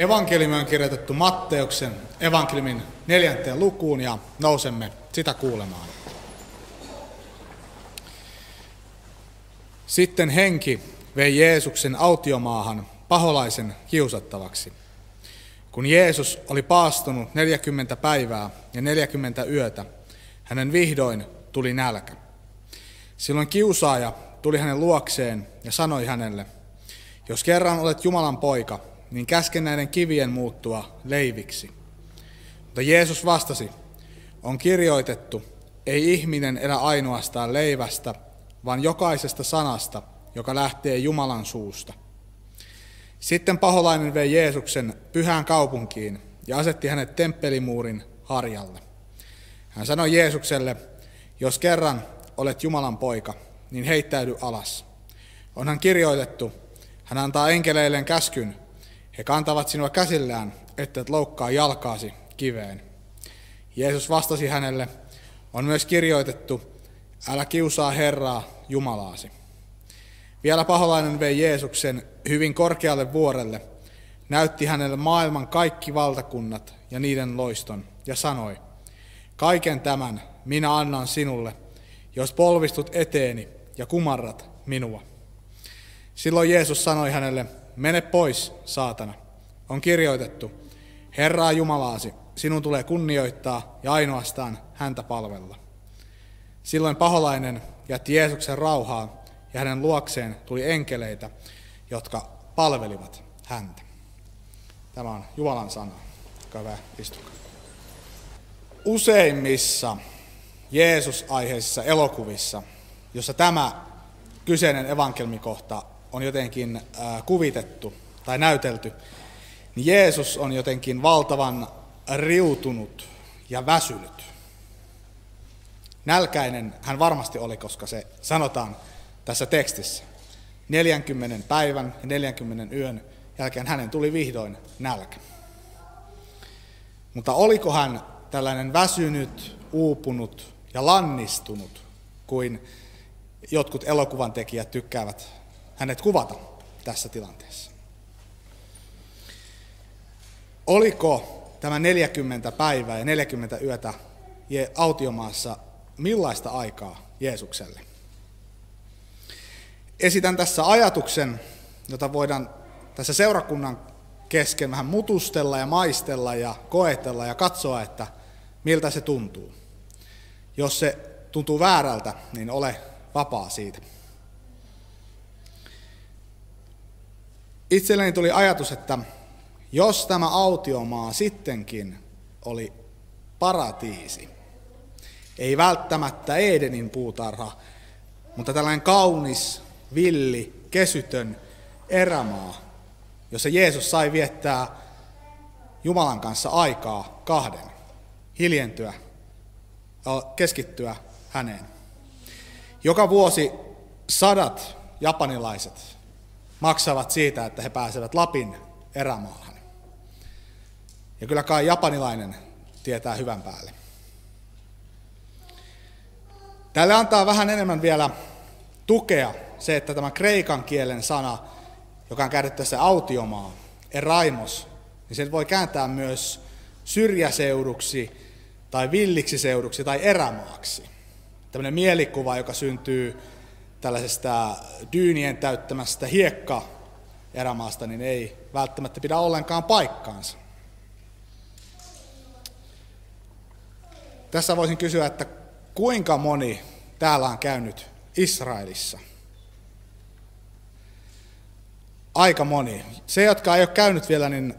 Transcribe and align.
Evankeliumi 0.00 0.56
on 0.56 0.66
kirjoitettu 0.66 1.14
Matteuksen 1.14 1.92
evankeliumin 2.20 2.82
neljänteen 3.06 3.58
lukuun 3.58 4.00
ja 4.00 4.18
nousemme 4.38 4.92
sitä 5.12 5.34
kuulemaan. 5.34 5.86
Sitten 9.86 10.28
henki 10.28 10.80
vei 11.16 11.38
Jeesuksen 11.38 11.96
autiomaahan 11.96 12.86
paholaisen 13.08 13.74
kiusattavaksi. 13.86 14.72
Kun 15.72 15.86
Jeesus 15.86 16.38
oli 16.48 16.62
paastunut 16.62 17.34
40 17.34 17.96
päivää 17.96 18.50
ja 18.74 18.82
40 18.82 19.44
yötä, 19.44 19.84
hänen 20.44 20.72
vihdoin 20.72 21.24
tuli 21.52 21.72
nälkä. 21.72 22.12
Silloin 23.16 23.48
kiusaaja 23.48 24.12
tuli 24.42 24.58
hänen 24.58 24.80
luokseen 24.80 25.48
ja 25.64 25.72
sanoi 25.72 26.06
hänelle, 26.06 26.46
jos 27.28 27.44
kerran 27.44 27.78
olet 27.78 28.04
Jumalan 28.04 28.38
poika, 28.38 28.89
niin 29.10 29.26
käsken 29.26 29.64
näiden 29.64 29.88
kivien 29.88 30.30
muuttua 30.30 31.00
leiviksi. 31.04 31.70
Mutta 32.64 32.82
Jeesus 32.82 33.24
vastasi, 33.24 33.70
on 34.42 34.58
kirjoitettu, 34.58 35.42
ei 35.86 36.12
ihminen 36.12 36.58
elä 36.58 36.76
ainoastaan 36.76 37.52
leivästä, 37.52 38.14
vaan 38.64 38.82
jokaisesta 38.82 39.44
sanasta, 39.44 40.02
joka 40.34 40.54
lähtee 40.54 40.96
Jumalan 40.96 41.44
suusta. 41.44 41.92
Sitten 43.20 43.58
paholainen 43.58 44.14
vei 44.14 44.32
Jeesuksen 44.32 44.94
pyhään 45.12 45.44
kaupunkiin 45.44 46.18
ja 46.46 46.58
asetti 46.58 46.88
hänet 46.88 47.16
temppelimuurin 47.16 48.02
harjalle. 48.24 48.80
Hän 49.68 49.86
sanoi 49.86 50.16
Jeesukselle, 50.16 50.76
jos 51.40 51.58
kerran 51.58 52.02
olet 52.36 52.62
Jumalan 52.62 52.98
poika, 52.98 53.34
niin 53.70 53.84
heittäydy 53.84 54.36
alas. 54.40 54.84
Onhan 55.56 55.80
kirjoitettu, 55.80 56.52
hän 57.04 57.18
antaa 57.18 57.50
enkeleilleen 57.50 58.04
käskyn, 58.04 58.56
he 59.20 59.24
kantavat 59.24 59.68
sinua 59.68 59.90
käsillään, 59.90 60.52
että 60.78 61.00
et 61.00 61.10
loukkaa 61.10 61.50
jalkaasi 61.50 62.14
kiveen. 62.36 62.82
Jeesus 63.76 64.10
vastasi 64.10 64.46
hänelle, 64.46 64.88
on 65.52 65.64
myös 65.64 65.86
kirjoitettu, 65.86 66.60
älä 67.28 67.44
kiusaa 67.44 67.90
Herraa 67.90 68.42
Jumalaasi. 68.68 69.30
Vielä 70.44 70.64
paholainen 70.64 71.20
vei 71.20 71.38
Jeesuksen 71.38 72.02
hyvin 72.28 72.54
korkealle 72.54 73.12
vuorelle, 73.12 73.62
näytti 74.28 74.66
hänelle 74.66 74.96
maailman 74.96 75.48
kaikki 75.48 75.94
valtakunnat 75.94 76.74
ja 76.90 77.00
niiden 77.00 77.36
loiston, 77.36 77.84
ja 78.06 78.16
sanoi, 78.16 78.56
kaiken 79.36 79.80
tämän 79.80 80.22
minä 80.44 80.78
annan 80.78 81.06
sinulle, 81.06 81.56
jos 82.16 82.32
polvistut 82.32 82.90
eteeni 82.92 83.48
ja 83.78 83.86
kumarrat 83.86 84.50
minua. 84.66 85.02
Silloin 86.14 86.50
Jeesus 86.50 86.84
sanoi 86.84 87.10
hänelle, 87.10 87.46
mene 87.76 88.00
pois, 88.00 88.52
saatana. 88.64 89.14
On 89.68 89.80
kirjoitettu, 89.80 90.50
Herraa 91.16 91.52
Jumalaasi, 91.52 92.14
sinun 92.34 92.62
tulee 92.62 92.84
kunnioittaa 92.84 93.78
ja 93.82 93.92
ainoastaan 93.92 94.58
häntä 94.74 95.02
palvella. 95.02 95.56
Silloin 96.62 96.96
paholainen 96.96 97.62
jätti 97.88 98.14
Jeesuksen 98.14 98.58
rauhaa 98.58 99.22
ja 99.54 99.60
hänen 99.60 99.82
luokseen 99.82 100.36
tuli 100.46 100.70
enkeleitä, 100.70 101.30
jotka 101.90 102.28
palvelivat 102.54 103.22
häntä. 103.46 103.82
Tämä 104.94 105.10
on 105.10 105.24
Jumalan 105.36 105.70
sana. 105.70 105.92
Hyvä, 106.54 106.78
istukaa. 106.98 107.30
Useimmissa 108.84 109.96
Jeesus-aiheisissa 110.70 111.84
elokuvissa, 111.84 112.62
jossa 113.14 113.34
tämä 113.34 113.84
kyseinen 114.44 114.86
evankelmikohta 114.86 115.82
on 116.12 116.22
jotenkin 116.22 116.80
kuvitettu 117.26 117.92
tai 118.24 118.38
näytelty, 118.38 118.92
niin 119.76 119.86
Jeesus 119.86 120.38
on 120.38 120.52
jotenkin 120.52 121.02
valtavan 121.02 121.68
riutunut 122.16 123.08
ja 123.50 123.66
väsynyt. 123.66 124.24
Nälkäinen 126.04 126.74
hän 126.82 126.98
varmasti 126.98 127.38
oli, 127.38 127.56
koska 127.56 127.86
se 127.86 128.06
sanotaan 128.22 128.76
tässä 129.24 129.46
tekstissä. 129.46 130.04
40 130.68 131.48
päivän 131.48 131.94
ja 132.02 132.06
40 132.06 132.74
yön 132.76 133.04
jälkeen 133.38 133.66
hänen 133.66 133.90
tuli 133.90 134.12
vihdoin 134.12 134.56
nälkä. 134.78 135.16
Mutta 137.14 137.32
oliko 137.32 137.72
hän 137.72 138.00
tällainen 138.30 138.72
väsynyt, 138.72 139.56
uupunut 139.72 140.54
ja 140.74 140.86
lannistunut, 140.86 141.82
kuin 142.26 142.64
jotkut 143.50 143.84
elokuvan 143.86 144.32
tekijät 144.32 144.70
tykkäävät 144.70 145.39
hänet 145.80 146.00
kuvata 146.00 146.34
tässä 146.84 147.08
tilanteessa? 147.08 147.70
Oliko 150.66 151.42
tämä 151.60 151.78
40 151.78 152.52
päivää 152.52 152.98
ja 152.98 153.04
40 153.04 153.58
yötä 153.58 153.94
autiomaassa 154.74 155.56
millaista 155.96 156.50
aikaa 156.50 157.06
Jeesukselle? 157.20 157.80
Esitän 160.00 160.36
tässä 160.36 160.66
ajatuksen, 160.66 161.40
jota 161.88 162.12
voidaan 162.12 162.50
tässä 162.94 163.12
seurakunnan 163.12 163.78
kesken 164.28 164.70
vähän 164.70 164.86
mutustella 164.86 165.58
ja 165.58 165.66
maistella 165.66 166.34
ja 166.34 166.54
koetella 166.68 167.26
ja 167.26 167.34
katsoa, 167.34 167.82
että 167.82 168.06
miltä 168.64 168.90
se 168.90 169.00
tuntuu. 169.00 169.52
Jos 170.56 170.78
se 170.78 170.98
tuntuu 171.32 171.58
väärältä, 171.58 172.14
niin 172.32 172.50
ole 172.50 172.80
vapaa 173.14 173.48
siitä. 173.48 173.78
Itselleni 177.70 178.12
tuli 178.12 178.30
ajatus, 178.30 178.72
että 178.72 178.98
jos 179.72 180.06
tämä 180.06 180.28
autiomaa 180.28 181.12
sittenkin 181.12 181.98
oli 182.44 182.72
paratiisi, 183.38 184.28
ei 185.38 185.56
välttämättä 185.56 186.36
Edenin 186.36 186.90
puutarha, 186.90 187.52
mutta 188.36 188.54
tällainen 188.54 188.80
kaunis, 188.80 189.62
villi, 189.94 190.66
kesytön 190.70 191.36
erämaa, 191.88 192.60
jossa 193.30 193.48
Jeesus 193.48 193.90
sai 193.90 194.12
viettää 194.12 194.66
Jumalan 195.84 196.20
kanssa 196.20 196.48
aikaa 196.48 197.22
kahden, 197.24 197.70
hiljentyä, 198.38 198.94
keskittyä 200.36 200.96
häneen. 201.30 201.64
Joka 202.84 203.08
vuosi 203.08 203.50
sadat 204.08 204.76
japanilaiset 205.00 205.99
maksavat 206.60 207.10
siitä, 207.10 207.46
että 207.46 207.62
he 207.62 207.70
pääsevät 207.70 208.14
Lapin 208.14 208.56
erämaahan. 208.94 209.54
Ja 211.20 211.26
kyllä 211.26 211.42
kai 211.42 211.66
japanilainen 211.66 212.36
tietää 212.82 213.14
hyvän 213.14 213.42
päälle. 213.42 213.72
Tälle 216.72 216.94
antaa 216.94 217.26
vähän 217.26 217.50
enemmän 217.50 217.82
vielä 217.82 218.10
tukea 218.86 219.34
se, 219.58 219.76
että 219.76 219.94
tämä 219.94 220.10
kreikan 220.10 220.64
kielen 220.64 221.02
sana, 221.02 221.38
joka 222.10 222.24
on 222.24 222.30
käännetty 222.30 222.62
tässä 222.62 222.82
autiomaa, 222.82 223.52
eraimos, 223.90 224.68
niin 225.08 225.16
sen 225.16 225.32
voi 225.32 225.44
kääntää 225.44 225.88
myös 225.88 226.40
syrjäseuduksi 226.84 228.10
tai 228.70 228.90
villiksi 228.90 229.38
seuduksi 229.38 229.84
tai 229.84 229.98
erämaaksi. 230.02 230.84
Tämmöinen 231.52 231.74
mielikuva, 231.74 232.36
joka 232.36 232.52
syntyy 232.52 233.20
tällaisesta 233.80 234.56
dyynien 234.92 235.36
täyttämästä 235.36 236.06
hiekka 236.06 236.62
erämaasta, 237.34 237.86
niin 237.86 238.00
ei 238.00 238.36
välttämättä 238.54 239.00
pidä 239.00 239.18
ollenkaan 239.18 239.64
paikkaansa. 239.64 240.38
Tässä 244.30 244.56
voisin 244.56 244.76
kysyä, 244.76 245.06
että 245.06 245.26
kuinka 245.74 246.18
moni 246.18 246.60
täällä 246.98 247.28
on 247.28 247.38
käynyt 247.38 247.86
Israelissa? 248.16 248.98
Aika 252.14 252.44
moni. 252.44 252.84
Se, 253.06 253.24
jotka 253.24 253.56
ei 253.56 253.62
ole 253.62 253.66
käynyt 253.66 254.08
vielä, 254.08 254.28
niin 254.28 254.54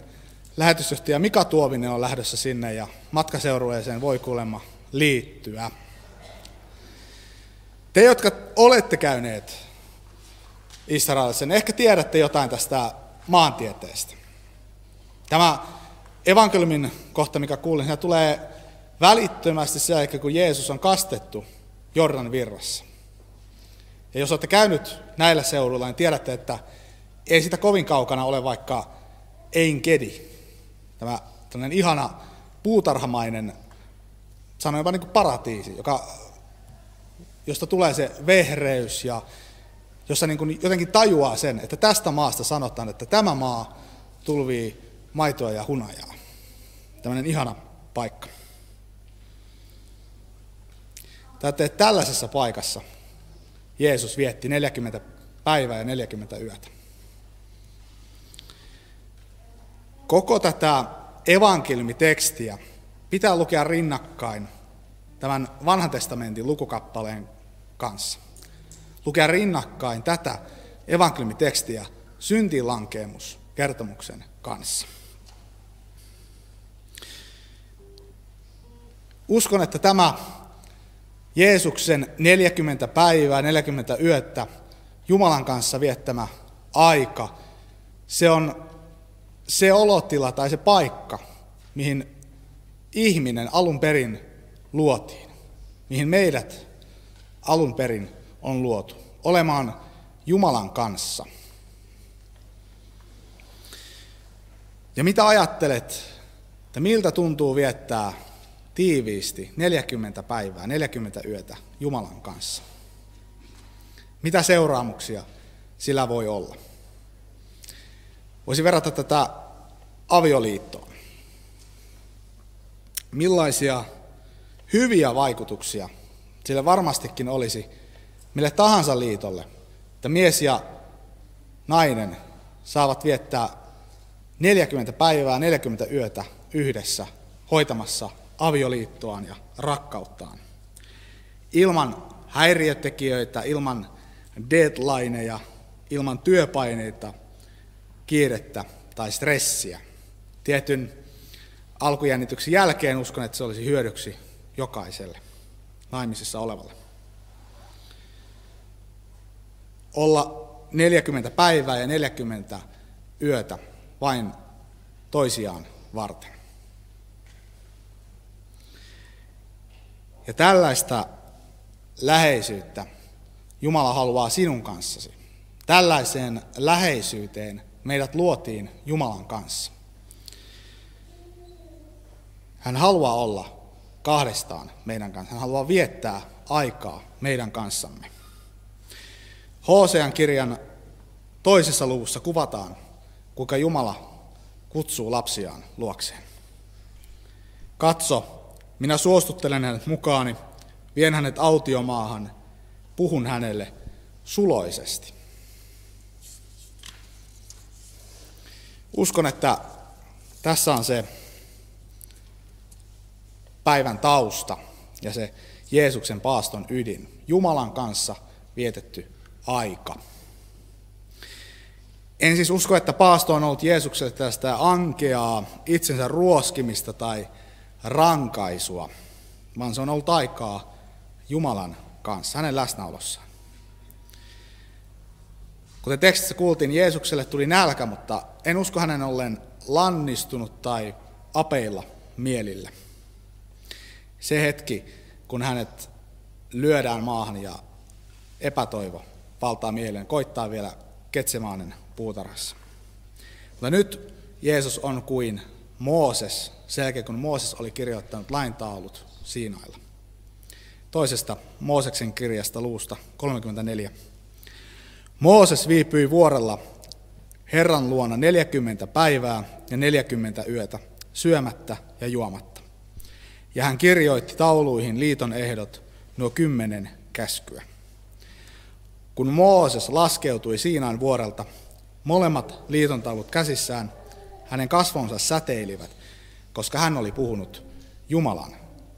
lähetysjohtaja 0.57 1.19
Mika 1.19 1.45
Tuovinen 1.45 1.89
on 1.89 2.01
lähdössä 2.01 2.37
sinne 2.37 2.73
ja 2.73 2.87
matkaseurueeseen 3.11 4.01
voi 4.01 4.19
kuulemma 4.19 4.61
liittyä. 4.91 5.71
Te, 7.93 8.03
jotka 8.03 8.31
olette 8.55 8.97
käyneet 8.97 9.57
Israelissa, 10.87 11.45
niin 11.45 11.55
ehkä 11.55 11.73
tiedätte 11.73 12.17
jotain 12.17 12.49
tästä 12.49 12.91
maantieteestä. 13.27 14.13
Tämä 15.29 15.59
evankeliumin 16.25 16.91
kohta, 17.13 17.39
mikä 17.39 17.57
kuulin, 17.57 17.85
siinä 17.85 17.97
tulee 17.97 18.39
välittömästi 19.01 19.79
se 19.79 19.95
aika, 19.95 20.19
kun 20.19 20.35
Jeesus 20.35 20.69
on 20.69 20.79
kastettu 20.79 21.45
Jordan 21.95 22.31
virrassa. 22.31 22.83
Ja 24.13 24.19
jos 24.19 24.31
olette 24.31 24.47
käynyt 24.47 24.97
näillä 25.17 25.43
seuduilla, 25.43 25.85
niin 25.85 25.95
tiedätte, 25.95 26.33
että 26.33 26.59
ei 27.27 27.41
sitä 27.41 27.57
kovin 27.57 27.85
kaukana 27.85 28.25
ole 28.25 28.43
vaikka 28.43 28.91
Einkedi, 29.53 30.21
tämä 30.97 31.19
tämmöinen 31.49 31.77
ihana 31.77 32.09
puutarhamainen, 32.63 33.53
sanon 34.57 34.79
jopa 34.79 34.91
niin 34.91 34.99
kuin 34.99 35.11
paratiisi, 35.11 35.77
joka, 35.77 36.07
josta 37.47 37.67
tulee 37.67 37.93
se 37.93 38.11
vehreys 38.25 39.05
ja 39.05 39.21
jossa 40.09 40.27
niin 40.27 40.37
kuin 40.37 40.59
jotenkin 40.63 40.91
tajuaa 40.91 41.37
sen, 41.37 41.59
että 41.59 41.77
tästä 41.77 42.11
maasta 42.11 42.43
sanotaan, 42.43 42.89
että 42.89 43.05
tämä 43.05 43.35
maa 43.35 43.81
tulvii 44.23 44.91
maitoa 45.13 45.51
ja 45.51 45.65
hunajaa. 45.67 46.13
Tämmöinen 47.01 47.25
ihana 47.25 47.55
paikka. 47.93 48.27
Tätä 51.39 51.69
tällaisessa 51.69 52.27
paikassa 52.27 52.81
Jeesus 53.79 54.17
vietti 54.17 54.49
40 54.49 54.99
päivää 55.43 55.77
ja 55.77 55.83
40 55.83 56.37
yötä. 56.37 56.67
Koko 60.07 60.39
tätä 60.39 60.85
evankeliumitekstiä 61.27 62.57
pitää 63.09 63.35
lukea 63.35 63.63
rinnakkain 63.63 64.47
tämän 65.21 65.47
vanhan 65.65 65.89
testamentin 65.89 66.47
lukukappaleen 66.47 67.29
kanssa. 67.77 68.19
Lukea 69.05 69.27
rinnakkain 69.27 70.03
tätä 70.03 70.39
evankeliumitekstiä 70.87 71.85
syntilankeemus 72.19 73.39
kertomuksen 73.55 74.23
kanssa. 74.41 74.87
Uskon, 79.27 79.63
että 79.63 79.79
tämä 79.79 80.13
Jeesuksen 81.35 82.07
40 82.17 82.87
päivää, 82.87 83.41
40 83.41 83.97
yötä 83.97 84.47
Jumalan 85.07 85.45
kanssa 85.45 85.79
viettämä 85.79 86.27
aika, 86.73 87.37
se 88.07 88.29
on 88.29 88.69
se 89.47 89.73
olotila 89.73 90.31
tai 90.31 90.49
se 90.49 90.57
paikka, 90.57 91.19
mihin 91.75 92.07
ihminen 92.91 93.49
alun 93.53 93.79
perin 93.79 94.30
luotiin, 94.73 95.29
mihin 95.89 96.07
meidät 96.07 96.67
alun 97.41 97.75
perin 97.75 98.09
on 98.41 98.63
luotu, 98.63 98.95
olemaan 99.23 99.81
Jumalan 100.25 100.69
kanssa. 100.69 101.25
Ja 104.95 105.03
mitä 105.03 105.27
ajattelet, 105.27 106.03
että 106.65 106.79
miltä 106.79 107.11
tuntuu 107.11 107.55
viettää 107.55 108.13
tiiviisti 108.75 109.53
40 109.57 110.23
päivää, 110.23 110.67
40 110.67 111.21
yötä 111.25 111.57
Jumalan 111.79 112.21
kanssa? 112.21 112.63
Mitä 114.21 114.43
seuraamuksia 114.43 115.23
sillä 115.77 116.09
voi 116.09 116.27
olla? 116.27 116.55
Voisi 118.47 118.63
verrata 118.63 118.91
tätä 118.91 119.29
avioliittoon. 120.07 120.87
Millaisia 123.11 123.83
hyviä 124.73 125.15
vaikutuksia 125.15 125.89
sillä 126.45 126.65
varmastikin 126.65 127.29
olisi 127.29 127.65
mille 128.33 128.51
tahansa 128.51 128.99
liitolle, 128.99 129.45
että 129.95 130.09
mies 130.09 130.41
ja 130.41 130.63
nainen 131.67 132.17
saavat 132.63 133.03
viettää 133.03 133.49
40 134.39 134.93
päivää, 134.93 135.39
40 135.39 135.85
yötä 135.85 136.25
yhdessä 136.53 137.07
hoitamassa 137.51 138.09
avioliittoaan 138.37 139.27
ja 139.27 139.35
rakkauttaan. 139.57 140.39
Ilman 141.53 142.03
häiriötekijöitä, 142.27 143.41
ilman 143.41 143.87
deadlineja, 144.49 145.39
ilman 145.89 146.19
työpaineita, 146.19 147.13
kiirettä 148.07 148.65
tai 148.95 149.11
stressiä. 149.11 149.79
Tietyn 150.43 150.93
alkujännityksen 151.79 152.51
jälkeen 152.51 152.97
uskon, 152.97 153.23
että 153.23 153.37
se 153.37 153.43
olisi 153.43 153.65
hyödyksi 153.65 154.15
jokaiselle 154.61 155.21
naimisissa 155.91 156.39
olevalle. 156.39 156.73
Olla 159.93 160.49
40 160.71 161.31
päivää 161.31 161.79
ja 161.79 161.87
40 161.87 162.59
yötä 163.21 163.57
vain 164.01 164.33
toisiaan 165.11 165.67
varten. 165.95 166.31
Ja 170.27 170.33
tällaista 170.33 171.05
läheisyyttä 172.01 172.85
Jumala 173.61 173.93
haluaa 173.93 174.29
sinun 174.29 174.63
kanssasi. 174.63 175.11
Tällaiseen 175.65 176.41
läheisyyteen 176.57 177.61
meidät 177.83 178.15
luotiin 178.15 178.69
Jumalan 178.85 179.25
kanssa. 179.25 179.71
Hän 182.59 182.77
haluaa 182.77 183.13
olla 183.13 183.60
kahdestaan 184.03 184.71
meidän 184.85 185.11
kanssa. 185.11 185.31
Hän 185.31 185.41
haluaa 185.41 185.67
viettää 185.67 186.21
aikaa 186.49 187.03
meidän 187.21 187.51
kanssamme. 187.51 188.11
Hosean 189.67 190.13
kirjan 190.13 190.57
toisessa 191.43 191.87
luvussa 191.87 192.19
kuvataan, 192.19 192.77
kuinka 193.35 193.57
Jumala 193.57 194.11
kutsuu 194.69 195.11
lapsiaan 195.11 195.63
luokseen. 195.77 196.23
Katso, 197.77 198.47
minä 198.79 198.97
suostuttelen 198.97 199.65
hänet 199.65 199.87
mukaani, 199.87 200.35
vien 200.95 201.13
hänet 201.13 201.39
autiomaahan, 201.39 202.31
puhun 202.95 203.27
hänelle 203.27 203.73
suloisesti. 204.23 205.13
Uskon, 208.97 209.25
että 209.25 209.57
tässä 210.41 210.73
on 210.73 210.85
se 210.85 211.05
päivän 213.63 213.99
tausta 213.99 214.57
ja 215.01 215.13
se 215.13 215.33
Jeesuksen 215.71 216.21
paaston 216.21 216.65
ydin. 216.69 217.23
Jumalan 217.27 217.71
kanssa 217.71 218.15
vietetty 218.55 219.11
aika. 219.47 219.95
En 222.19 222.35
siis 222.35 222.49
usko, 222.49 222.75
että 222.75 222.93
paasto 222.93 223.33
on 223.33 223.43
ollut 223.43 223.63
Jeesukselle 223.63 224.11
tästä 224.11 224.55
ankeaa 224.59 225.43
itsensä 225.65 226.07
ruoskimista 226.07 226.93
tai 226.93 227.27
rankaisua, 227.83 228.89
vaan 229.59 229.75
se 229.75 229.81
on 229.81 229.89
ollut 229.89 230.09
aikaa 230.09 230.73
Jumalan 231.29 231.77
kanssa, 232.01 232.37
hänen 232.37 232.55
läsnäolossaan. 232.55 233.27
Kuten 235.81 235.99
tekstissä 235.99 236.33
kuultiin, 236.33 236.71
Jeesukselle 236.71 237.25
tuli 237.25 237.47
nälkä, 237.47 237.85
mutta 237.85 238.23
en 238.45 238.57
usko 238.57 238.79
hänen 238.79 239.03
ollen 239.03 239.41
lannistunut 239.67 240.61
tai 240.61 240.95
apeilla 241.33 241.83
mielillä. 242.17 242.69
Se 244.21 244.41
hetki, 244.41 244.85
kun 245.27 245.41
hänet 245.41 245.89
lyödään 246.53 247.03
maahan 247.03 247.41
ja 247.41 247.55
epätoivo 248.41 249.01
valtaa 249.41 249.71
mieleen, 249.71 250.05
koittaa 250.05 250.49
vielä 250.49 250.71
Ketsemaanen 251.11 251.73
puutarhassa. 251.95 252.55
Mutta 253.51 253.69
nyt 253.69 254.13
Jeesus 254.41 254.79
on 254.79 255.03
kuin 255.03 255.41
Mooses, 255.79 256.51
sen 256.67 256.83
jälkeen 256.83 257.05
kun 257.05 257.19
Mooses 257.19 257.53
oli 257.53 257.71
kirjoittanut 257.71 258.31
laintaulut 258.31 259.05
Siinailla. 259.23 259.77
Toisesta 260.91 261.37
Mooseksen 261.59 262.13
kirjasta 262.13 262.61
luusta 262.61 262.95
34. 263.17 263.91
Mooses 265.19 265.67
viipyi 265.67 266.09
vuorella 266.09 266.59
Herran 267.53 267.89
luona 267.89 268.17
40 268.17 268.87
päivää 268.87 269.43
ja 269.69 269.77
40 269.77 270.43
yötä 270.49 270.79
syömättä 271.13 271.77
ja 272.01 272.07
juomatta. 272.07 272.50
Ja 273.55 273.63
hän 273.63 273.77
kirjoitti 273.77 274.35
tauluihin 274.35 274.99
liiton 274.99 275.33
ehdot 275.33 275.83
nuo 276.17 276.29
kymmenen 276.29 276.89
käskyä. 277.13 277.61
Kun 279.15 279.27
Mooses 279.27 279.89
laskeutui 279.89 280.57
Siinaan 280.57 280.99
vuorelta, 280.99 281.45
molemmat 282.03 282.59
liiton 282.67 283.01
taulut 283.01 283.31
käsissään, 283.31 283.93
hänen 284.45 284.69
kasvonsa 284.69 285.19
säteilivät, 285.19 285.89
koska 286.53 286.79
hän 286.79 286.97
oli 286.97 287.11
puhunut 287.11 287.63
Jumalan 288.09 288.55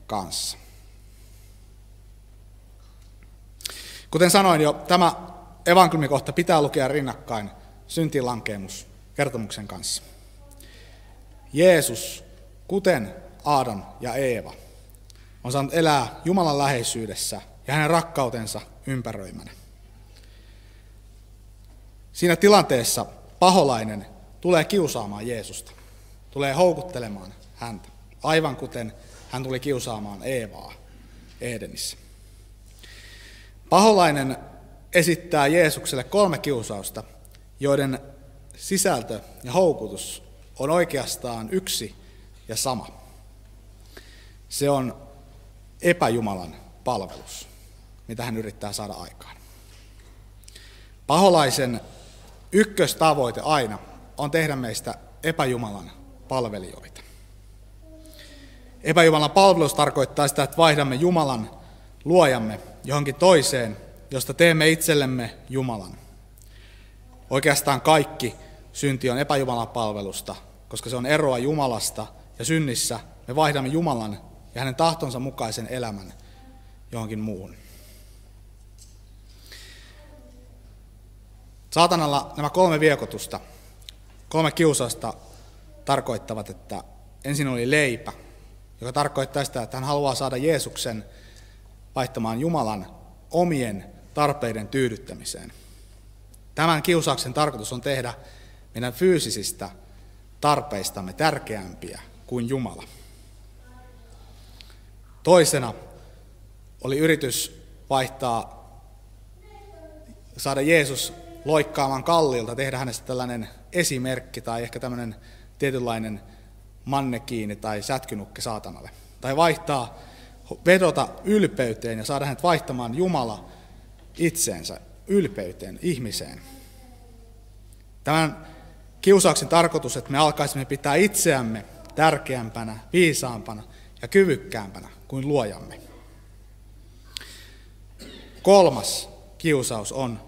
kanssa. 0.08 0.58
Kuten 4.12 4.32
sanoin 4.32 4.62
jo, 4.62 4.74
tämä 4.88 5.16
evankeliumikohta 5.66 6.34
pitää 6.34 6.62
lukea 6.62 6.88
rinnakkain 6.88 7.50
syntilankeemus 7.88 8.88
kertomuksen 9.16 9.68
kanssa. 9.68 10.04
Jeesus, 11.54 12.24
kuten 12.68 13.16
Aadan 13.46 13.86
ja 14.02 14.16
Eeva, 14.16 14.54
on 15.44 15.52
saanut 15.52 15.74
elää 15.74 16.22
Jumalan 16.26 16.58
läheisyydessä 16.58 17.42
ja 17.68 17.74
hänen 17.74 17.90
rakkautensa 17.90 18.62
ympäröimänä. 18.88 19.52
Siinä 22.14 22.36
tilanteessa 22.36 23.06
paholainen 23.40 24.06
tulee 24.42 24.64
kiusaamaan 24.64 25.28
Jeesusta, 25.28 25.72
tulee 26.32 26.54
houkuttelemaan 26.54 27.34
häntä, 27.56 27.90
aivan 28.24 28.56
kuten 28.56 28.94
hän 29.30 29.44
tuli 29.44 29.60
kiusaamaan 29.60 30.24
Eevaa 30.24 30.74
Edenissä. 31.42 31.98
Paholainen 33.70 34.38
esittää 34.94 35.48
Jeesukselle 35.48 36.04
kolme 36.04 36.38
kiusausta, 36.38 37.04
joiden 37.60 38.00
sisältö 38.58 39.20
ja 39.44 39.52
houkutus 39.52 40.24
on 40.60 40.70
oikeastaan 40.70 41.50
yksi 41.52 41.96
ja 42.48 42.56
sama. 42.56 43.03
Se 44.54 44.70
on 44.70 44.98
epäjumalan 45.82 46.56
palvelus, 46.84 47.48
mitä 48.08 48.24
hän 48.24 48.38
yrittää 48.38 48.74
saada 48.74 48.94
aikaan. 48.94 49.38
Paholaisen 51.08 51.82
ykköstavoite 52.52 53.42
aina 53.42 53.80
on 54.18 54.32
tehdä 54.32 54.56
meistä 54.56 54.96
epäjumalan 55.24 55.92
palvelijoita. 56.28 57.02
Epäjumalan 58.84 59.32
palvelus 59.32 59.74
tarkoittaa 59.74 60.28
sitä, 60.28 60.44
että 60.44 60.58
vaihdamme 60.58 60.96
Jumalan 60.96 61.50
luojamme 62.06 62.60
johonkin 62.84 63.16
toiseen, 63.16 63.78
josta 64.12 64.34
teemme 64.34 64.70
itsellemme 64.70 65.38
Jumalan. 65.50 65.98
Oikeastaan 67.30 67.82
kaikki 67.82 68.36
synti 68.74 69.10
on 69.10 69.18
epäjumalan 69.18 69.68
palvelusta, 69.68 70.36
koska 70.70 70.90
se 70.90 70.96
on 70.96 71.06
eroa 71.06 71.38
Jumalasta 71.38 72.08
ja 72.40 72.46
synnissä 72.46 73.00
me 73.28 73.36
vaihdamme 73.36 73.70
Jumalan 73.70 74.33
ja 74.56 74.62
hänen 74.62 74.76
tahtonsa 74.76 75.20
mukaisen 75.20 75.68
elämän 75.68 76.14
johonkin 76.92 77.20
muuhun. 77.20 77.56
Saatanalla 81.70 82.34
nämä 82.38 82.50
kolme 82.50 82.80
viekotusta, 82.80 83.40
kolme 84.30 84.52
kiusausta 84.52 85.14
tarkoittavat, 85.86 86.50
että 86.50 86.84
ensin 87.24 87.48
oli 87.48 87.72
leipä, 87.72 88.14
joka 88.82 88.94
tarkoittaa 88.94 89.46
sitä, 89.46 89.62
että 89.62 89.78
hän 89.78 89.84
haluaa 89.84 90.16
saada 90.16 90.38
Jeesuksen 90.38 91.06
vaihtamaan 91.96 92.40
Jumalan 92.40 92.88
omien 93.32 93.86
tarpeiden 94.14 94.68
tyydyttämiseen. 94.68 95.54
Tämän 96.56 96.84
kiusauksen 96.84 97.34
tarkoitus 97.34 97.74
on 97.74 97.82
tehdä 97.82 98.14
meidän 98.74 98.94
fyysisistä 98.94 99.70
tarpeistamme 100.42 101.14
tärkeämpiä 101.14 102.02
kuin 102.28 102.50
Jumala. 102.50 102.84
Toisena 105.24 105.74
oli 106.84 106.98
yritys 106.98 107.64
vaihtaa, 107.90 108.64
saada 110.38 110.62
Jeesus 110.62 111.14
loikkaamaan 111.46 112.04
kallilta, 112.04 112.56
tehdä 112.56 112.78
hänestä 112.78 113.06
tällainen 113.06 113.50
esimerkki 113.74 114.42
tai 114.42 114.64
ehkä 114.64 114.80
tämmöinen 114.80 115.16
tietynlainen 115.60 116.22
mannekiini 116.86 117.56
tai 117.56 117.82
sätkynukke 117.82 118.42
saatanalle. 118.42 118.90
Tai 119.22 119.36
vaihtaa, 119.36 120.00
vedota 120.66 121.08
ylpeyteen 121.24 121.98
ja 121.98 122.06
saada 122.06 122.26
hänet 122.26 122.44
vaihtamaan 122.44 122.96
Jumala 122.96 123.46
itseensä, 124.18 124.80
ylpeyteen, 125.08 125.80
ihmiseen. 125.82 126.42
Tämän 128.04 128.48
kiusauksen 129.02 129.48
tarkoitus, 129.48 129.98
että 129.98 130.12
me 130.12 130.18
alkaisimme 130.18 130.66
pitää 130.66 130.96
itseämme 130.96 131.66
tärkeämpänä, 131.96 132.80
viisaampana 132.94 133.64
ja 134.02 134.08
kyvykkäämpänä 134.08 134.90
kuin 135.14 135.28
luojamme. 135.28 135.80
Kolmas 138.42 139.10
kiusaus 139.38 139.92
on, 139.92 140.20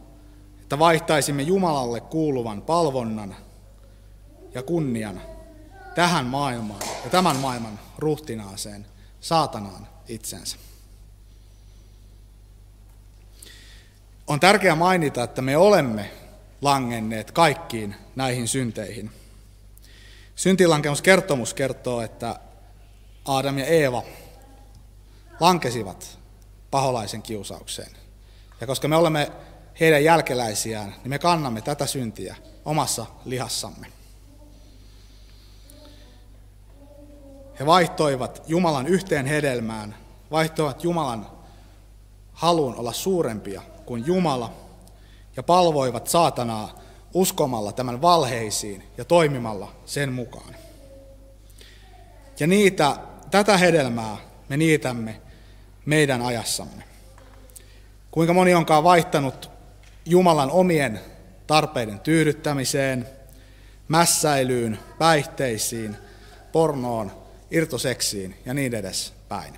että 0.62 0.80
vaihtaisimme 0.80 1.42
Jumalalle 1.42 2.02
kuuluvan 2.02 2.62
palvonnan 2.62 3.36
ja 4.54 4.64
kunnian 4.64 5.22
tähän 5.96 6.26
maailmaan 6.26 6.82
ja 7.04 7.10
tämän 7.10 7.36
maailman 7.36 7.80
ruhtinaaseen, 7.98 8.86
saatanaan 9.22 9.88
itsensä. 10.08 10.58
On 14.28 14.40
tärkeää 14.40 14.76
mainita, 14.76 15.24
että 15.24 15.42
me 15.42 15.58
olemme 15.58 16.12
langenneet 16.62 17.32
kaikkiin 17.32 17.96
näihin 18.16 18.48
synteihin. 18.48 19.12
Syntilankemuskertomus 20.36 21.54
kertoo, 21.54 22.02
että 22.02 22.40
Aadam 23.26 23.58
ja 23.58 23.66
Eeva 23.66 24.04
lankesivat 25.40 26.20
paholaisen 26.72 27.22
kiusaukseen. 27.22 27.92
Ja 28.62 28.68
koska 28.68 28.88
me 28.88 28.96
olemme 28.96 29.32
heidän 29.80 30.04
jälkeläisiään, 30.04 30.90
niin 30.90 31.10
me 31.10 31.20
kannamme 31.20 31.62
tätä 31.62 31.86
syntiä 31.86 32.36
omassa 32.66 33.06
lihassamme. 33.26 33.88
He 37.60 37.66
vaihtoivat 37.66 38.44
Jumalan 38.48 38.88
yhteen 38.88 39.26
hedelmään, 39.26 39.96
vaihtoivat 40.32 40.84
Jumalan 40.84 41.28
haluun 42.34 42.76
olla 42.76 42.94
suurempia 42.94 43.62
kuin 43.86 44.06
Jumala 44.06 44.54
ja 45.36 45.44
palvoivat 45.44 46.08
saatanaa 46.08 46.80
uskomalla 47.14 47.72
tämän 47.72 48.02
valheisiin 48.02 48.84
ja 48.98 49.06
toimimalla 49.06 49.72
sen 49.86 50.14
mukaan. 50.14 50.56
Ja 52.40 52.48
niitä, 52.48 52.98
tätä 53.32 53.58
hedelmää 53.58 54.18
me 54.50 54.58
niitämme 54.58 55.22
meidän 55.86 56.22
ajassamme. 56.22 56.84
Kuinka 58.12 58.34
moni 58.34 58.54
onkaan 58.54 58.84
vaihtanut 58.84 59.50
Jumalan 60.06 60.52
omien 60.52 61.00
tarpeiden 61.48 62.00
tyydyttämiseen, 62.00 63.08
mässäilyyn, 63.88 64.80
päihteisiin, 64.98 65.98
pornoon, 66.52 67.12
irtoseksiin 67.52 68.38
ja 68.46 68.54
niin 68.54 68.74
edes 68.74 69.14
päin. 69.30 69.54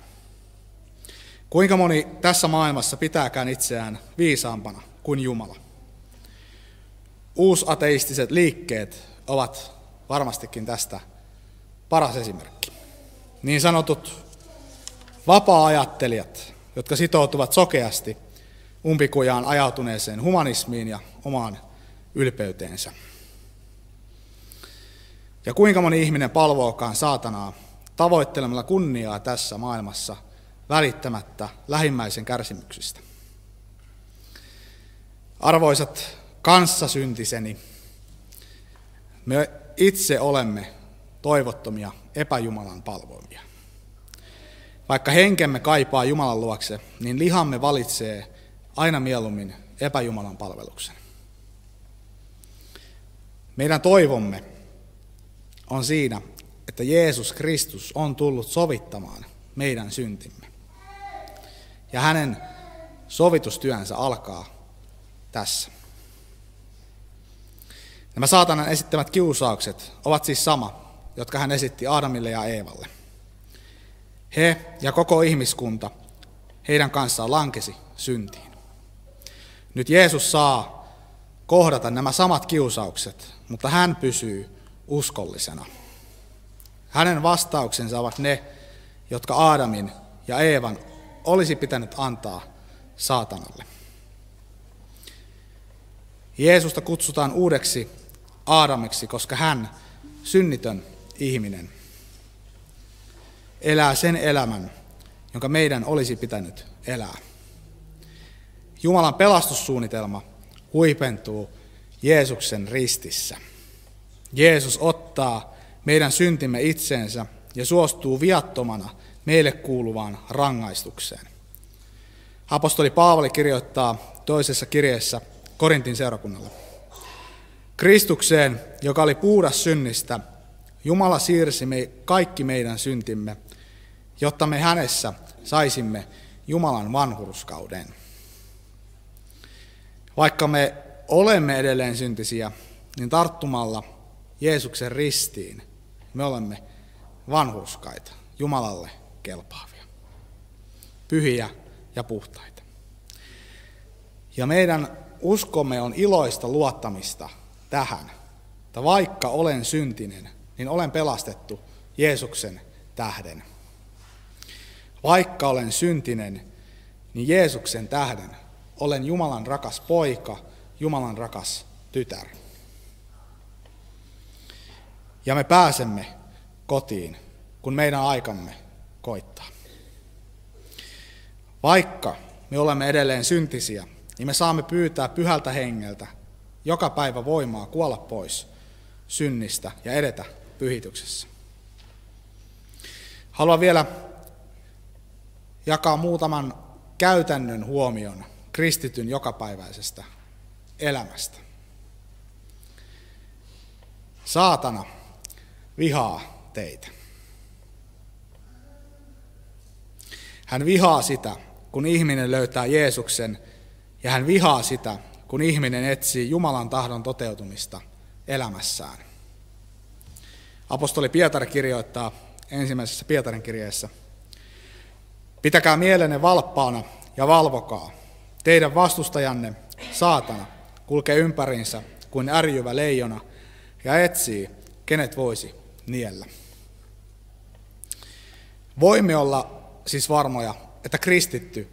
Kuinka 1.50 1.76
moni 1.76 2.06
tässä 2.20 2.48
maailmassa 2.48 2.96
pitääkään 2.96 3.48
itseään 3.48 3.98
viisaampana 4.18 4.82
kuin 5.02 5.20
Jumala? 5.20 5.56
Uusateistiset 7.36 8.30
liikkeet 8.30 9.08
ovat 9.26 9.72
varmastikin 10.08 10.66
tästä 10.66 11.00
paras 11.88 12.16
esimerkki. 12.16 12.72
Niin 13.42 13.60
sanotut 13.60 14.27
vapaa-ajattelijat, 15.28 16.54
jotka 16.76 16.96
sitoutuvat 16.96 17.52
sokeasti 17.52 18.16
umpikujaan 18.86 19.44
ajautuneeseen 19.44 20.22
humanismiin 20.22 20.88
ja 20.88 20.98
omaan 21.24 21.58
ylpeyteensä. 22.14 22.92
Ja 25.46 25.54
kuinka 25.54 25.82
moni 25.82 26.02
ihminen 26.02 26.30
palvookaan 26.30 26.96
saatanaa 26.96 27.52
tavoittelemalla 27.96 28.62
kunniaa 28.62 29.20
tässä 29.20 29.58
maailmassa 29.58 30.16
välittämättä 30.68 31.48
lähimmäisen 31.68 32.24
kärsimyksistä. 32.24 33.00
Arvoisat 35.40 36.16
kanssasyntiseni, 36.42 37.56
me 39.26 39.50
itse 39.76 40.20
olemme 40.20 40.74
toivottomia 41.22 41.92
epäjumalan 42.14 42.82
palvomia. 42.82 43.47
Vaikka 44.88 45.10
henkemme 45.10 45.60
kaipaa 45.60 46.04
Jumalan 46.04 46.40
luokse, 46.40 46.80
niin 47.00 47.18
lihamme 47.18 47.60
valitsee 47.60 48.26
aina 48.76 49.00
mieluummin 49.00 49.54
epäjumalan 49.80 50.36
palveluksen. 50.36 50.94
Meidän 53.56 53.80
toivomme 53.80 54.44
on 55.70 55.84
siinä, 55.84 56.22
että 56.68 56.82
Jeesus 56.84 57.32
Kristus 57.32 57.92
on 57.94 58.16
tullut 58.16 58.46
sovittamaan 58.46 59.24
meidän 59.56 59.90
syntimme. 59.90 60.46
Ja 61.92 62.00
hänen 62.00 62.36
sovitustyönsä 63.08 63.96
alkaa 63.96 64.46
tässä. 65.32 65.70
Nämä 68.14 68.26
saatanan 68.26 68.68
esittämät 68.68 69.10
kiusaukset 69.10 69.92
ovat 70.04 70.24
siis 70.24 70.44
sama, 70.44 70.94
jotka 71.16 71.38
hän 71.38 71.52
esitti 71.52 71.86
Aadamille 71.86 72.30
ja 72.30 72.44
Eevalle. 72.44 72.97
He 74.36 74.56
ja 74.80 74.92
koko 74.92 75.22
ihmiskunta 75.22 75.90
heidän 76.68 76.90
kanssaan 76.90 77.30
lankesi 77.30 77.76
syntiin. 77.96 78.52
Nyt 79.74 79.88
Jeesus 79.88 80.30
saa 80.30 80.88
kohdata 81.46 81.90
nämä 81.90 82.12
samat 82.12 82.46
kiusaukset, 82.46 83.34
mutta 83.48 83.68
hän 83.68 83.96
pysyy 83.96 84.48
uskollisena. 84.86 85.66
Hänen 86.88 87.22
vastauksensa 87.22 88.00
ovat 88.00 88.18
ne, 88.18 88.44
jotka 89.10 89.34
Aadamin 89.34 89.92
ja 90.28 90.40
Eevan 90.40 90.78
olisi 91.24 91.56
pitänyt 91.56 91.94
antaa 91.96 92.42
saatanalle. 92.96 93.64
Jeesusta 96.38 96.80
kutsutaan 96.80 97.32
uudeksi 97.32 97.90
Aadamiksi, 98.46 99.06
koska 99.06 99.36
hän, 99.36 99.70
synnitön 100.22 100.82
ihminen, 101.18 101.70
elää 103.60 103.94
sen 103.94 104.16
elämän, 104.16 104.70
jonka 105.34 105.48
meidän 105.48 105.84
olisi 105.84 106.16
pitänyt 106.16 106.66
elää. 106.86 107.18
Jumalan 108.82 109.14
pelastussuunnitelma 109.14 110.22
huipentuu 110.72 111.50
Jeesuksen 112.02 112.68
ristissä. 112.68 113.36
Jeesus 114.32 114.78
ottaa 114.78 115.54
meidän 115.84 116.12
syntimme 116.12 116.62
itseensä 116.62 117.26
ja 117.54 117.66
suostuu 117.66 118.20
viattomana 118.20 118.88
meille 119.24 119.52
kuuluvaan 119.52 120.18
rangaistukseen. 120.30 121.26
Apostoli 122.50 122.90
Paavali 122.90 123.30
kirjoittaa 123.30 124.22
toisessa 124.26 124.66
kirjeessä 124.66 125.20
Korintin 125.56 125.96
seurakunnalle. 125.96 126.50
Kristukseen, 127.76 128.60
joka 128.82 129.02
oli 129.02 129.14
puhdas 129.14 129.64
synnistä, 129.64 130.20
Jumala 130.84 131.18
siirsi 131.18 131.66
me 131.66 131.90
kaikki 132.04 132.44
meidän 132.44 132.78
syntimme, 132.78 133.36
jotta 134.20 134.46
me 134.46 134.60
hänessä 134.60 135.12
saisimme 135.44 136.08
Jumalan 136.46 136.92
vanhurskauden. 136.92 137.94
Vaikka 140.16 140.48
me 140.48 140.74
olemme 141.08 141.58
edelleen 141.58 141.96
syntisiä, 141.96 142.52
niin 142.98 143.08
tarttumalla 143.08 143.82
Jeesuksen 144.40 144.92
ristiin 144.92 145.62
me 146.14 146.24
olemme 146.24 146.62
vanhurskaita, 147.30 148.12
Jumalalle 148.38 148.90
kelpaavia, 149.22 149.84
pyhiä 151.08 151.50
ja 151.96 152.04
puhtaita. 152.04 152.62
Ja 154.36 154.46
meidän 154.46 154.98
uskomme 155.20 155.80
on 155.80 155.94
iloista 155.96 156.48
luottamista 156.48 157.28
tähän, 157.70 158.10
että 158.66 158.82
vaikka 158.84 159.28
olen 159.28 159.64
syntinen, 159.64 160.28
niin 160.58 160.68
olen 160.68 160.90
pelastettu 160.90 161.60
Jeesuksen 161.96 162.60
tähden. 162.94 163.42
Vaikka 165.02 165.48
olen 165.48 165.72
syntinen, 165.72 166.42
niin 167.14 167.28
Jeesuksen 167.28 167.88
tähden 167.88 168.30
olen 168.80 169.04
Jumalan 169.04 169.46
rakas 169.46 169.80
poika, 169.80 170.36
Jumalan 170.80 171.18
rakas 171.18 171.66
tytär. 171.92 172.26
Ja 175.26 175.34
me 175.34 175.44
pääsemme 175.44 176.06
kotiin, 176.66 177.16
kun 177.62 177.74
meidän 177.74 178.00
aikamme 178.00 178.54
koittaa. 179.02 179.46
Vaikka 181.62 182.16
me 182.50 182.58
olemme 182.58 182.88
edelleen 182.88 183.24
syntisiä, 183.24 183.84
niin 184.18 184.26
me 184.26 184.34
saamme 184.34 184.62
pyytää 184.62 185.08
pyhältä 185.08 185.52
hengeltä 185.52 186.06
joka 186.64 186.90
päivä 186.90 187.24
voimaa 187.24 187.66
kuolla 187.66 187.96
pois 187.96 188.46
synnistä 189.08 189.70
ja 189.84 189.92
edetä 189.92 190.24
pyhityksessä. 190.58 191.26
Haluan 193.30 193.60
vielä 193.60 193.86
jakaa 195.68 195.96
muutaman 195.96 196.54
käytännön 196.98 197.66
huomion 197.66 198.24
kristityn 198.52 199.08
jokapäiväisestä 199.08 200.04
elämästä. 200.78 201.38
Saatana 204.24 204.84
vihaa 205.78 206.50
teitä. 206.52 206.88
Hän 210.46 210.64
vihaa 210.64 211.02
sitä, 211.02 211.36
kun 211.72 211.86
ihminen 211.86 212.30
löytää 212.30 212.66
Jeesuksen, 212.66 213.38
ja 214.02 214.10
hän 214.10 214.26
vihaa 214.26 214.62
sitä, 214.62 214.98
kun 215.28 215.42
ihminen 215.42 215.84
etsii 215.84 216.30
Jumalan 216.30 216.70
tahdon 216.70 217.02
toteutumista 217.02 217.80
elämässään. 218.28 218.98
Apostoli 220.70 221.08
Pietari 221.08 221.46
kirjoittaa 221.46 222.12
ensimmäisessä 222.50 223.04
Pietarin 223.04 223.42
kirjeessä, 223.42 223.88
Pitäkää 225.42 225.76
mielenne 225.76 226.22
valppaana 226.22 226.82
ja 227.16 227.26
valvokaa. 227.28 227.90
Teidän 228.44 228.74
vastustajanne, 228.74 229.54
saatana, 229.92 230.46
kulkee 230.86 231.16
ympäriinsä 231.16 231.82
kuin 232.10 232.28
ärjyvä 232.28 232.76
leijona 232.76 233.20
ja 233.84 234.04
etsii, 234.04 234.50
kenet 234.86 235.16
voisi 235.16 235.54
niellä. 235.86 236.26
Voimme 238.80 239.16
olla 239.16 239.62
siis 239.86 240.08
varmoja, 240.08 240.54
että 240.84 240.98
kristitty 240.98 241.68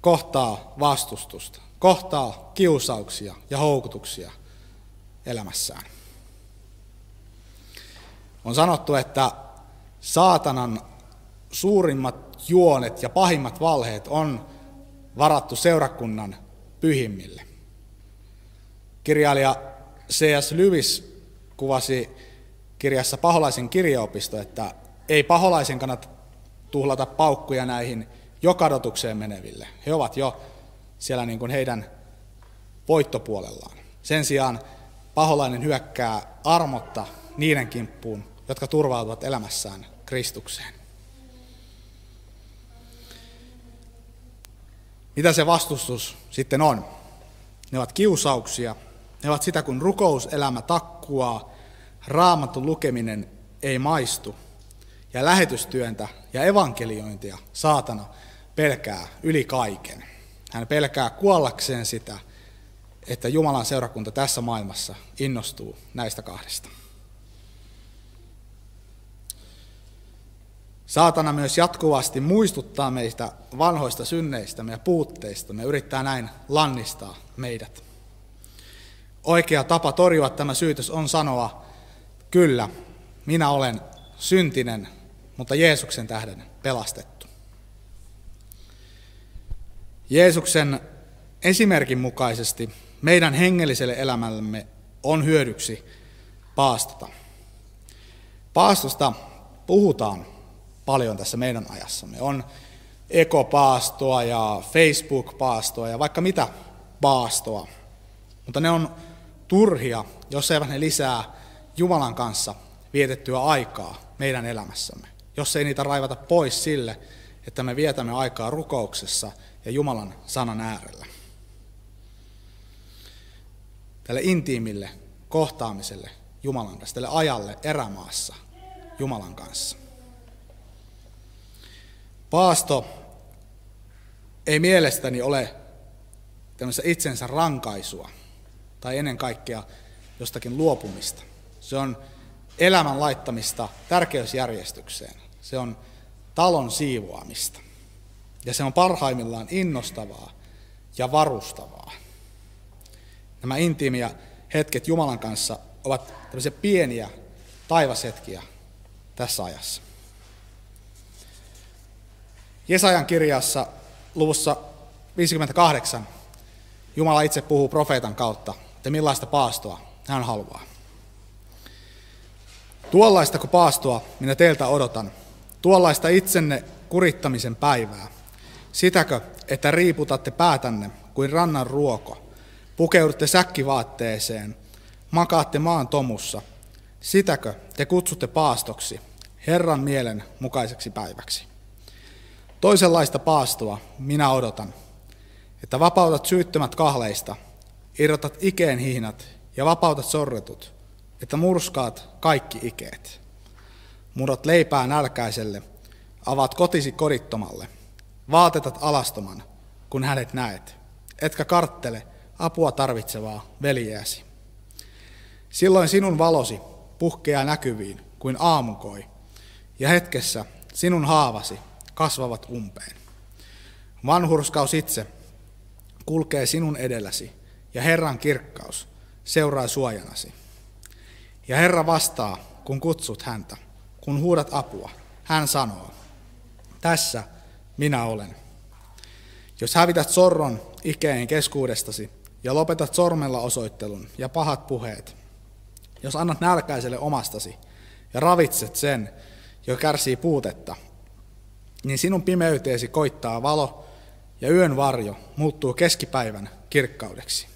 kohtaa 0.00 0.74
vastustusta, 0.80 1.60
kohtaa 1.78 2.50
kiusauksia 2.54 3.34
ja 3.50 3.58
houkutuksia 3.58 4.30
elämässään. 5.26 5.82
On 8.44 8.54
sanottu, 8.54 8.94
että 8.94 9.30
saatanan 10.00 10.80
suurimmat 11.52 12.31
juonet 12.48 13.02
ja 13.02 13.08
pahimmat 13.08 13.60
valheet 13.60 14.08
on 14.08 14.46
varattu 15.18 15.56
seurakunnan 15.56 16.36
pyhimmille. 16.80 17.42
Kirjailija 19.04 19.56
C.S. 20.10 20.52
Lewis 20.52 21.18
kuvasi 21.56 22.10
kirjassa 22.78 23.18
Paholaisen 23.18 23.68
kirjaopisto, 23.68 24.40
että 24.40 24.74
ei 25.08 25.22
paholaisen 25.22 25.78
kannata 25.78 26.08
tuhlata 26.70 27.06
paukkuja 27.06 27.66
näihin 27.66 28.06
jo 28.42 28.54
kadotukseen 28.54 29.16
meneville. 29.16 29.68
He 29.86 29.94
ovat 29.94 30.16
jo 30.16 30.40
siellä 30.98 31.26
niin 31.26 31.38
kuin 31.38 31.50
heidän 31.50 31.86
voittopuolellaan. 32.88 33.76
Sen 34.02 34.24
sijaan 34.24 34.60
paholainen 35.14 35.64
hyökkää 35.64 36.22
armotta 36.44 37.06
niiden 37.36 37.68
kimppuun, 37.68 38.24
jotka 38.48 38.66
turvautuvat 38.66 39.24
elämässään 39.24 39.86
Kristukseen. 40.06 40.81
Mitä 45.16 45.32
se 45.32 45.46
vastustus 45.46 46.16
sitten 46.30 46.62
on? 46.62 46.84
Ne 47.70 47.78
ovat 47.78 47.92
kiusauksia, 47.92 48.76
ne 49.22 49.30
ovat 49.30 49.42
sitä, 49.42 49.62
kun 49.62 49.82
rukouselämä 49.82 50.62
takkuaa, 50.62 51.50
raamatun 52.06 52.66
lukeminen 52.66 53.30
ei 53.62 53.78
maistu, 53.78 54.34
ja 55.12 55.24
lähetystyöntä 55.24 56.08
ja 56.32 56.44
evankeliointia 56.44 57.38
saatana 57.52 58.04
pelkää 58.56 59.08
yli 59.22 59.44
kaiken. 59.44 60.04
Hän 60.52 60.66
pelkää 60.66 61.10
kuollakseen 61.10 61.86
sitä, 61.86 62.18
että 63.06 63.28
Jumalan 63.28 63.64
seurakunta 63.64 64.10
tässä 64.10 64.40
maailmassa 64.40 64.94
innostuu 65.18 65.76
näistä 65.94 66.22
kahdesta. 66.22 66.68
Saatana 70.92 71.32
myös 71.32 71.58
jatkuvasti 71.58 72.20
muistuttaa 72.20 72.90
meistä 72.90 73.32
vanhoista 73.58 74.04
synneistä 74.04 74.64
ja 74.70 74.78
puutteista. 74.78 75.52
Me 75.52 75.62
yrittää 75.62 76.02
näin 76.02 76.30
lannistaa 76.48 77.16
meidät. 77.36 77.84
Oikea 79.24 79.64
tapa 79.64 79.92
torjua 79.92 80.30
tämä 80.30 80.54
syytös 80.54 80.90
on 80.90 81.08
sanoa, 81.08 81.64
kyllä, 82.30 82.68
minä 83.26 83.50
olen 83.50 83.80
syntinen, 84.16 84.88
mutta 85.36 85.54
Jeesuksen 85.54 86.06
tähden 86.06 86.42
pelastettu. 86.62 87.26
Jeesuksen 90.10 90.80
esimerkin 91.42 91.98
mukaisesti 91.98 92.70
meidän 93.02 93.34
hengelliselle 93.34 93.94
elämällemme 93.98 94.66
on 95.02 95.24
hyödyksi 95.24 95.84
paastota. 96.54 97.08
Paastosta 98.54 99.12
puhutaan 99.66 100.31
paljon 100.86 101.16
tässä 101.16 101.36
meidän 101.36 101.66
ajassamme. 101.70 102.20
On 102.20 102.44
ekopaastoa 103.10 104.22
ja 104.22 104.62
Facebook-paastoa 104.72 105.88
ja 105.88 105.98
vaikka 105.98 106.20
mitä 106.20 106.48
paastoa. 107.00 107.68
Mutta 108.46 108.60
ne 108.60 108.70
on 108.70 108.94
turhia, 109.48 110.04
jos 110.30 110.50
eivät 110.50 110.68
ne 110.68 110.80
lisää 110.80 111.24
Jumalan 111.76 112.14
kanssa 112.14 112.54
vietettyä 112.92 113.42
aikaa 113.42 114.00
meidän 114.18 114.46
elämässämme. 114.46 115.08
Jos 115.36 115.56
ei 115.56 115.64
niitä 115.64 115.82
raivata 115.82 116.16
pois 116.16 116.64
sille, 116.64 116.98
että 117.46 117.62
me 117.62 117.76
vietämme 117.76 118.12
aikaa 118.12 118.50
rukouksessa 118.50 119.32
ja 119.64 119.70
Jumalan 119.70 120.14
sanan 120.26 120.60
äärellä. 120.60 121.06
Tälle 124.04 124.20
intiimille 124.22 124.90
kohtaamiselle 125.28 126.10
Jumalan 126.42 126.78
kanssa, 126.78 126.94
tälle 126.94 127.08
ajalle 127.10 127.58
erämaassa 127.62 128.34
Jumalan 128.98 129.34
kanssa. 129.34 129.81
Paasto 132.32 132.86
ei 134.46 134.60
mielestäni 134.60 135.22
ole 135.22 135.54
tämmöistä 136.56 136.82
itsensä 136.84 137.26
rankaisua 137.26 138.10
tai 138.80 138.98
ennen 138.98 139.16
kaikkea 139.16 139.62
jostakin 140.20 140.56
luopumista. 140.56 141.22
Se 141.60 141.76
on 141.76 141.96
elämän 142.58 143.00
laittamista 143.00 143.68
tärkeysjärjestykseen. 143.88 145.14
Se 145.40 145.58
on 145.58 145.76
talon 146.34 146.70
siivoamista. 146.70 147.60
Ja 148.44 148.54
se 148.54 148.64
on 148.64 148.72
parhaimmillaan 148.72 149.46
innostavaa 149.50 150.32
ja 150.98 151.12
varustavaa. 151.12 151.92
Nämä 153.42 153.56
intiimiä 153.56 154.10
hetket 154.54 154.88
Jumalan 154.88 155.18
kanssa 155.18 155.58
ovat 155.84 156.14
tämmöisiä 156.24 156.52
pieniä 156.52 157.08
taivashetkiä 157.68 158.42
tässä 159.16 159.44
ajassa. 159.44 159.82
Jesajan 162.68 163.06
kirjassa 163.06 163.66
luvussa 164.14 164.56
58 165.16 166.06
Jumala 166.96 167.22
itse 167.22 167.42
puhuu 167.42 167.68
profeetan 167.68 168.14
kautta, 168.14 168.54
että 168.76 168.90
millaista 168.90 169.26
paastoa 169.26 169.80
hän 170.08 170.22
haluaa. 170.22 170.62
Tuollaista 172.90 173.38
kuin 173.38 173.50
paastoa 173.50 174.02
minä 174.20 174.34
teiltä 174.34 174.66
odotan, 174.66 175.12
tuollaista 175.62 176.08
itsenne 176.08 176.64
kurittamisen 176.88 177.56
päivää. 177.56 178.08
Sitäkö, 178.72 179.20
että 179.48 179.70
riiputatte 179.70 180.30
päätänne 180.30 180.90
kuin 181.14 181.32
rannan 181.32 181.66
ruoko, 181.66 182.22
pukeudutte 182.76 183.26
säkkivaatteeseen, 183.26 184.56
makaatte 185.10 185.58
maan 185.58 185.88
tomussa. 185.88 186.42
Sitäkö 187.00 187.54
te 187.76 187.86
kutsutte 187.86 188.26
paastoksi, 188.26 189.00
Herran 189.46 189.80
mielen 189.80 190.24
mukaiseksi 190.40 190.90
päiväksi? 190.90 191.51
Toisenlaista 192.62 193.18
paastoa 193.18 193.78
minä 193.98 194.30
odotan, 194.30 194.74
että 195.62 195.80
vapautat 195.80 196.26
syyttömät 196.26 196.74
kahleista, 196.74 197.36
irrotat 197.98 198.36
ikeen 198.40 198.78
hihnat 198.78 199.28
ja 199.56 199.64
vapautat 199.64 200.04
sorretut, 200.04 200.72
että 201.22 201.36
murskaat 201.36 202.08
kaikki 202.20 202.58
ikeet. 202.62 203.20
Murot 204.14 204.46
leipää 204.46 204.86
nälkäiselle, 204.86 205.62
avaat 206.26 206.54
kotisi 206.54 206.92
kodittomalle, 206.92 207.68
vaatetat 208.30 208.78
alastoman, 208.80 209.42
kun 209.90 210.04
hänet 210.04 210.34
näet, 210.34 210.76
etkä 211.22 211.44
karttele 211.44 212.06
apua 212.38 212.72
tarvitsevaa 212.72 213.46
veljeäsi. 213.62 214.24
Silloin 215.50 215.88
sinun 215.88 216.18
valosi 216.18 216.60
puhkeaa 216.98 217.44
näkyviin 217.44 218.00
kuin 218.18 218.36
aamukoi, 218.38 219.04
ja 219.78 219.88
hetkessä 219.88 220.44
sinun 220.74 221.04
haavasi 221.04 221.58
kasvavat 221.94 222.46
umpeen. 222.50 222.96
Vanhurskaus 224.06 224.74
itse 224.74 225.06
kulkee 226.06 226.46
sinun 226.46 226.76
edelläsi, 226.76 227.32
ja 227.74 227.82
Herran 227.82 228.18
kirkkaus 228.18 228.88
seuraa 229.24 229.68
suojanasi. 229.68 230.34
Ja 231.48 231.56
Herra 231.56 231.86
vastaa, 231.86 232.38
kun 232.64 232.80
kutsut 232.80 233.22
häntä, 233.22 233.56
kun 234.00 234.20
huudat 234.20 234.48
apua. 234.52 234.90
Hän 235.24 235.48
sanoo, 235.48 235.90
tässä 236.80 237.22
minä 237.76 238.04
olen. 238.04 238.36
Jos 239.60 239.74
hävität 239.74 240.08
sorron 240.08 240.60
ikeen 240.84 241.26
keskuudestasi 241.26 242.10
ja 242.44 242.54
lopetat 242.54 242.94
sormella 242.94 243.40
osoittelun 243.40 244.08
ja 244.18 244.28
pahat 244.28 244.66
puheet, 244.66 245.16
jos 246.02 246.16
annat 246.16 246.40
nälkäiselle 246.40 246.98
omastasi 246.98 247.56
ja 248.14 248.20
ravitset 248.20 248.76
sen, 248.76 249.10
jo 249.66 249.76
kärsii 249.76 250.16
puutetta, 250.16 250.76
niin 251.84 251.98
sinun 251.98 252.22
pimeyteesi 252.22 252.88
koittaa 252.88 253.42
valo 253.42 253.84
ja 254.40 254.50
yön 254.50 254.76
varjo 254.76 255.16
muuttuu 255.36 255.74
keskipäivän 255.74 256.50
kirkkaudeksi. 256.70 257.46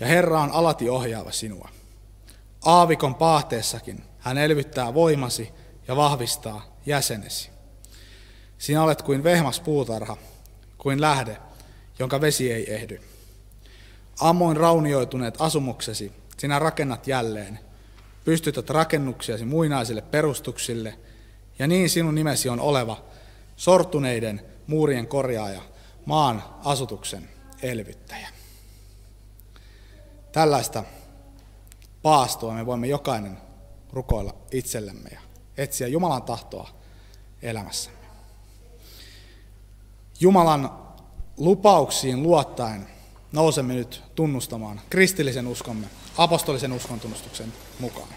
Ja 0.00 0.06
Herra 0.06 0.40
on 0.40 0.50
alati 0.50 0.88
ohjaava 0.88 1.30
sinua. 1.30 1.68
Aavikon 2.64 3.14
paahteessakin 3.14 4.04
hän 4.18 4.38
elvyttää 4.38 4.94
voimasi 4.94 5.50
ja 5.88 5.96
vahvistaa 5.96 6.76
jäsenesi. 6.86 7.50
Sinä 8.58 8.82
olet 8.82 9.02
kuin 9.02 9.24
vehmas 9.24 9.60
puutarha, 9.60 10.16
kuin 10.78 11.00
lähde, 11.00 11.36
jonka 11.98 12.20
vesi 12.20 12.52
ei 12.52 12.74
ehdy. 12.74 13.00
Ammoin 14.20 14.56
raunioituneet 14.56 15.34
asumuksesi 15.38 16.12
sinä 16.38 16.58
rakennat 16.58 17.06
jälleen, 17.06 17.58
pystytät 18.24 18.70
rakennuksiasi 18.70 19.44
muinaisille 19.44 20.02
perustuksille, 20.02 20.98
ja 21.58 21.66
niin 21.66 21.90
sinun 21.90 22.14
nimesi 22.14 22.48
on 22.48 22.60
oleva 22.60 23.04
sortuneiden 23.62 24.40
muurien 24.66 25.06
korjaaja, 25.06 25.62
maan 26.06 26.44
asutuksen 26.64 27.28
elvyttäjä. 27.62 28.28
Tällaista 30.32 30.84
paastoa 32.02 32.54
me 32.54 32.66
voimme 32.66 32.86
jokainen 32.86 33.38
rukoilla 33.92 34.34
itsellemme 34.50 35.08
ja 35.12 35.20
etsiä 35.56 35.86
Jumalan 35.86 36.22
tahtoa 36.22 36.70
elämässämme. 37.42 37.98
Jumalan 40.20 40.70
lupauksiin 41.36 42.22
luottaen 42.22 42.88
nousemme 43.32 43.74
nyt 43.74 44.02
tunnustamaan 44.14 44.80
kristillisen 44.90 45.46
uskomme 45.46 45.86
apostolisen 46.18 46.72
uskon 46.72 47.00
tunnustuksen 47.00 47.52
mukaan. 47.80 48.08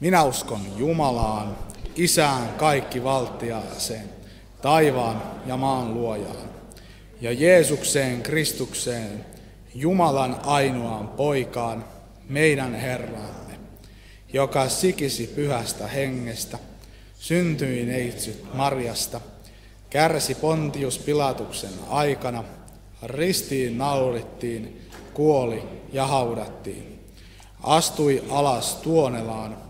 Minä 0.00 0.24
uskon 0.24 0.60
Jumalaan, 0.76 1.56
Isään 1.96 2.48
kaikki 2.48 3.04
valtiaaseen, 3.04 4.10
taivaan 4.62 5.22
ja 5.46 5.56
maan 5.56 5.94
luojaan, 5.94 6.48
ja 7.20 7.32
Jeesukseen 7.32 8.22
Kristukseen, 8.22 9.24
Jumalan 9.74 10.40
ainoaan 10.44 11.08
poikaan, 11.08 11.84
meidän 12.28 12.74
Herramme, 12.74 13.58
joka 14.32 14.68
sikisi 14.68 15.26
pyhästä 15.26 15.86
hengestä, 15.86 16.58
syntyi 17.18 17.86
neitsyt 17.86 18.54
Marjasta, 18.54 19.20
kärsi 19.90 20.34
Pontius 20.34 20.98
Pilatuksen 20.98 21.72
aikana, 21.88 22.44
ristiin 23.02 23.78
naurittiin, 23.78 24.90
kuoli 25.14 25.62
ja 25.92 26.06
haudattiin, 26.06 27.00
astui 27.62 28.24
alas 28.30 28.74
tuonelaan, 28.74 29.67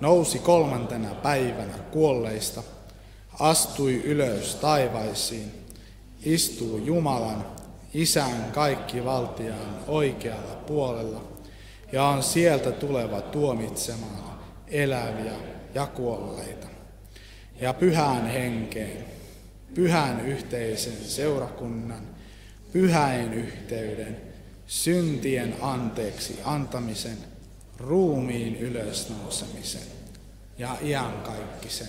nousi 0.00 0.38
kolmantena 0.38 1.14
päivänä 1.14 1.78
kuolleista, 1.90 2.62
astui 3.40 3.94
ylös 4.04 4.54
taivaisiin, 4.54 5.52
istuu 6.24 6.78
Jumalan, 6.78 7.46
Isän 7.94 8.52
kaikki 8.52 9.04
valtiaan 9.04 9.78
oikealla 9.86 10.54
puolella 10.66 11.22
ja 11.92 12.04
on 12.04 12.22
sieltä 12.22 12.72
tuleva 12.72 13.20
tuomitsemaan 13.20 14.38
eläviä 14.68 15.32
ja 15.74 15.86
kuolleita. 15.86 16.66
Ja 17.60 17.74
pyhään 17.74 18.26
henkeen, 18.26 19.04
pyhän 19.74 20.26
yhteisen 20.26 21.04
seurakunnan, 21.04 22.02
pyhäin 22.72 23.34
yhteyden, 23.34 24.20
syntien 24.66 25.56
anteeksi 25.60 26.40
antamisen, 26.44 27.18
ruumiin 27.80 28.56
ylösnousemisen 28.56 29.82
ja 30.58 30.76
iankaikkisen 30.82 31.88